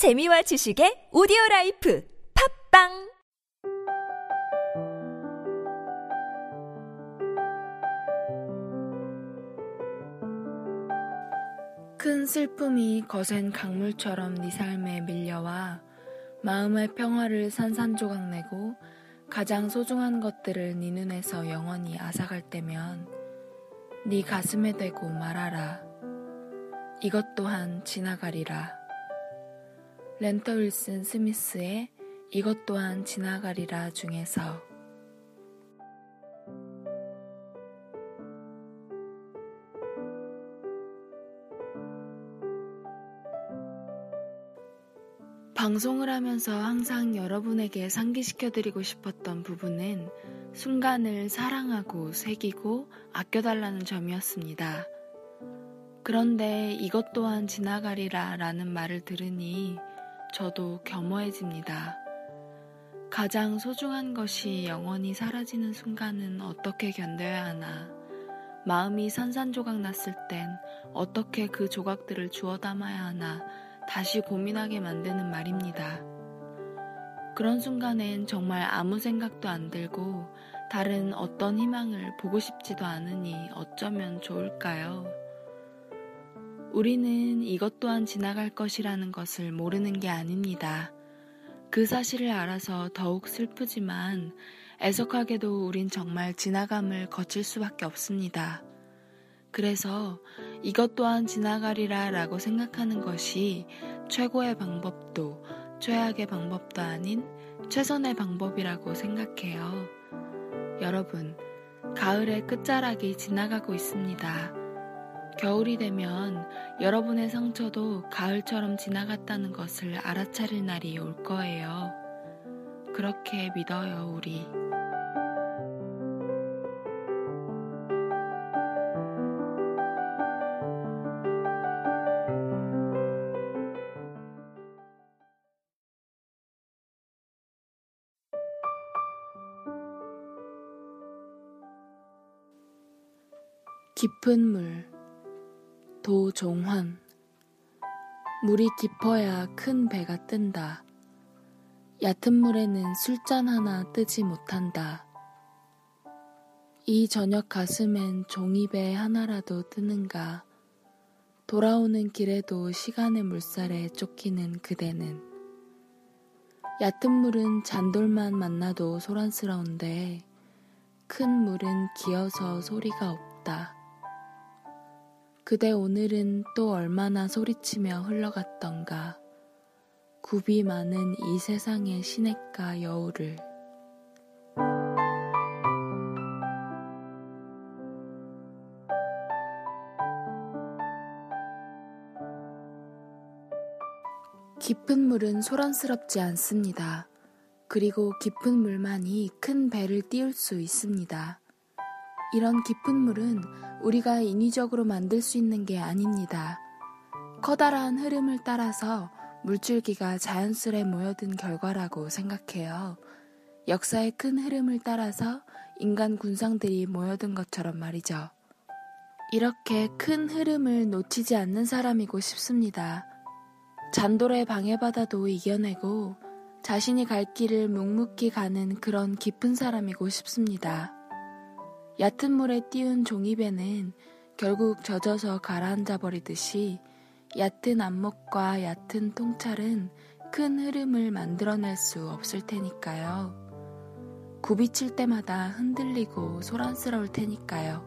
재미와 0.00 0.40
지식의 0.40 1.12
오디오 1.12 1.36
라이프 1.50 2.02
팟빵 2.72 2.88
큰 11.98 12.24
슬픔이 12.24 13.04
거센 13.06 13.52
강물처럼 13.52 14.36
네 14.36 14.50
삶에 14.50 15.02
밀려와 15.02 15.82
마음의 16.44 16.94
평화를 16.94 17.50
산산조각 17.50 18.30
내고 18.30 18.76
가장 19.28 19.68
소중한 19.68 20.20
것들을 20.20 20.78
네 20.78 20.92
눈에서 20.92 21.50
영원히 21.50 21.98
앗아갈 21.98 22.40
때면 22.40 23.06
네 24.06 24.22
가슴에 24.22 24.72
대고 24.72 25.10
말하라. 25.10 25.82
이것 27.02 27.34
또한 27.34 27.84
지나가리라. 27.84 28.79
렌터 30.22 30.52
윌슨 30.52 31.02
스미스의 31.02 31.88
이것 32.30 32.66
또한 32.66 33.06
지나가리라 33.06 33.88
중에서 33.88 34.62
방송을 45.54 46.10
하면서 46.10 46.52
항상 46.52 47.16
여러분에게 47.16 47.88
상기시켜드리고 47.88 48.82
싶었던 48.82 49.42
부분은 49.42 50.10
순간을 50.52 51.30
사랑하고 51.30 52.12
새기고 52.12 52.90
아껴달라는 53.14 53.86
점이었습니다. 53.86 54.84
그런데 56.02 56.72
이것 56.74 57.14
또한 57.14 57.46
지나가리라 57.46 58.36
라는 58.36 58.70
말을 58.70 59.00
들으니 59.00 59.78
저도 60.32 60.80
겸허해집니다. 60.84 61.98
가장 63.10 63.58
소중한 63.58 64.14
것이 64.14 64.66
영원히 64.66 65.12
사라지는 65.12 65.72
순간은 65.72 66.40
어떻게 66.40 66.92
견뎌야 66.92 67.46
하나? 67.46 67.88
마음이 68.64 69.10
산산조각 69.10 69.80
났을 69.80 70.14
땐 70.28 70.48
어떻게 70.94 71.46
그 71.48 71.68
조각들을 71.68 72.30
주워 72.30 72.58
담아야 72.58 73.06
하나? 73.06 73.44
다시 73.88 74.20
고민하게 74.20 74.78
만드는 74.80 75.30
말입니다. 75.30 76.00
그런 77.34 77.58
순간엔 77.58 78.26
정말 78.26 78.62
아무 78.62 78.98
생각도 78.98 79.48
안 79.48 79.70
들고 79.70 80.26
다른 80.70 81.12
어떤 81.14 81.58
희망을 81.58 82.16
보고 82.18 82.38
싶지도 82.38 82.84
않으니 82.84 83.34
어쩌면 83.54 84.20
좋을까요? 84.20 85.19
우리는 86.72 87.42
이것 87.42 87.80
또한 87.80 88.06
지나갈 88.06 88.50
것이라는 88.50 89.10
것을 89.10 89.50
모르는 89.50 89.98
게 89.98 90.08
아닙니다. 90.08 90.92
그 91.70 91.84
사실을 91.84 92.30
알아서 92.30 92.90
더욱 92.94 93.28
슬프지만 93.28 94.32
애석하게도 94.80 95.66
우린 95.66 95.88
정말 95.88 96.32
지나감을 96.34 97.10
거칠 97.10 97.44
수밖에 97.44 97.84
없습니다. 97.84 98.62
그래서 99.50 100.20
이것 100.62 100.94
또한 100.94 101.26
지나가리라 101.26 102.10
라고 102.10 102.38
생각하는 102.38 103.00
것이 103.00 103.66
최고의 104.08 104.56
방법도 104.56 105.44
최악의 105.80 106.26
방법도 106.26 106.82
아닌 106.82 107.24
최선의 107.68 108.14
방법이라고 108.14 108.94
생각해요. 108.94 109.88
여러분, 110.80 111.36
가을의 111.96 112.46
끝자락이 112.46 113.16
지나가고 113.16 113.74
있습니다. 113.74 114.59
겨울이 115.40 115.78
되면 115.78 116.46
여러분의 116.82 117.30
상처도 117.30 118.02
가을처럼 118.10 118.76
지나갔다는 118.76 119.52
것을 119.52 119.96
알아차릴 119.96 120.66
날이 120.66 120.98
올 120.98 121.16
거예요. 121.22 121.90
그렇게 122.94 123.50
믿어요, 123.54 124.12
우리. 124.14 124.46
깊은 143.94 144.46
물 144.46 144.99
도종환 146.02 146.98
물이 148.42 148.68
깊어야 148.80 149.46
큰 149.54 149.86
배가 149.86 150.26
뜬다. 150.26 150.82
얕은 152.02 152.32
물에는 152.32 152.94
술잔 152.94 153.48
하나 153.48 153.92
뜨지 153.92 154.24
못한다. 154.24 155.06
이 156.86 157.06
저녁 157.06 157.50
가슴엔 157.50 158.24
종이배 158.28 158.94
하나라도 158.94 159.68
뜨는가. 159.68 160.42
돌아오는 161.46 162.10
길에도 162.12 162.72
시간의 162.72 163.22
물살에 163.24 163.90
쫓기는 163.90 164.60
그대는 164.60 165.20
얕은 166.80 167.12
물은 167.12 167.64
잔돌만 167.64 168.38
만나도 168.38 169.00
소란스러운데 169.00 170.22
큰 171.06 171.28
물은 171.28 171.88
기어서 171.98 172.62
소리가 172.62 173.10
없다. 173.10 173.79
그대 175.50 175.72
오늘은 175.72 176.44
또 176.54 176.70
얼마나 176.70 177.26
소리치며 177.26 178.02
흘러갔던가. 178.02 179.18
굽이 180.22 180.62
많은 180.62 181.16
이 181.18 181.38
세상의 181.40 182.04
시냇가 182.04 182.82
여우를. 182.82 183.34
깊은 194.60 195.00
물은 195.00 195.42
소란스럽지 195.42 196.20
않습니다. 196.20 197.08
그리고 197.66 198.12
깊은 198.20 198.56
물만이 198.56 199.30
큰 199.40 199.68
배를 199.68 200.02
띄울 200.02 200.32
수 200.32 200.60
있습니다. 200.60 201.40
이런 202.32 202.62
깊은 202.62 202.94
물은 202.94 203.42
우리가 203.82 204.20
인위적으로 204.20 204.84
만들 204.84 205.20
수 205.20 205.38
있는 205.38 205.64
게 205.64 205.78
아닙니다. 205.78 206.60
커다란 207.42 207.98
흐름을 207.98 208.40
따라서 208.44 209.10
물줄기가 209.44 210.18
자연스레 210.18 210.84
모여든 210.84 211.36
결과라고 211.36 212.08
생각해요. 212.08 212.98
역사의 213.68 214.12
큰 214.12 214.38
흐름을 214.38 214.80
따라서 214.84 215.40
인간 215.78 216.18
군상들이 216.18 216.86
모여든 216.86 217.34
것처럼 217.34 217.78
말이죠. 217.78 218.30
이렇게 219.32 219.88
큰 219.96 220.28
흐름을 220.28 220.90
놓치지 220.90 221.36
않는 221.36 221.64
사람이고 221.64 222.20
싶습니다. 222.20 223.06
잔돌의 223.92 224.44
방해받아도 224.44 225.28
이겨내고 225.28 226.16
자신이 226.62 227.06
갈 227.06 227.32
길을 227.32 227.68
묵묵히 227.68 228.30
가는 228.30 228.74
그런 228.80 229.16
깊은 229.16 229.54
사람이고 229.54 230.08
싶습니다. 230.08 230.99
얕은 232.00 232.32
물에 232.32 232.62
띄운 232.70 233.04
종이배는 233.04 233.92
결국 234.38 234.82
젖어서 234.82 235.38
가라앉아 235.38 235.98
버리듯이 235.98 236.80
얕은 237.36 237.82
안목과 237.82 238.62
얕은 238.62 239.14
통찰은 239.14 239.90
큰 240.32 240.60
흐름을 240.60 241.10
만들어낼 241.10 241.76
수 241.76 242.08
없을 242.08 242.40
테니까요. 242.40 243.38
굽이칠 244.40 244.96
때마다 244.96 245.48
흔들리고 245.48 246.40
소란스러울 246.40 247.08
테니까요. 247.08 247.84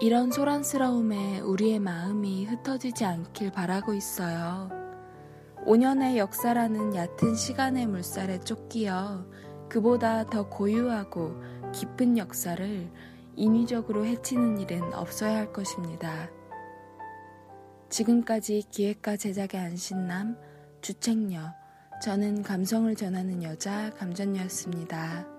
이런 0.00 0.30
소란스러움에 0.30 1.40
우리의 1.40 1.80
마음이 1.80 2.46
흩어지지 2.46 3.04
않길 3.04 3.52
바라고 3.52 3.92
있어요. 3.92 4.70
5년의 5.66 6.16
역사라는 6.16 6.94
얕은 6.94 7.34
시간의 7.34 7.86
물살에 7.88 8.40
쫓기어 8.40 9.26
그보다 9.68 10.24
더 10.24 10.48
고유하고 10.48 11.34
깊은 11.76 12.16
역사를 12.16 12.90
인위적으로 13.36 14.06
해치는 14.06 14.58
일은 14.60 14.94
없어야 14.94 15.36
할 15.36 15.52
것입니다. 15.52 16.30
지금까지 17.90 18.64
기획과 18.70 19.18
제작의 19.18 19.60
안신남, 19.60 20.38
주책녀, 20.80 21.52
저는 22.02 22.42
감성을 22.42 22.94
전하는 22.94 23.42
여자 23.42 23.90
감전녀였습니다. 23.90 25.35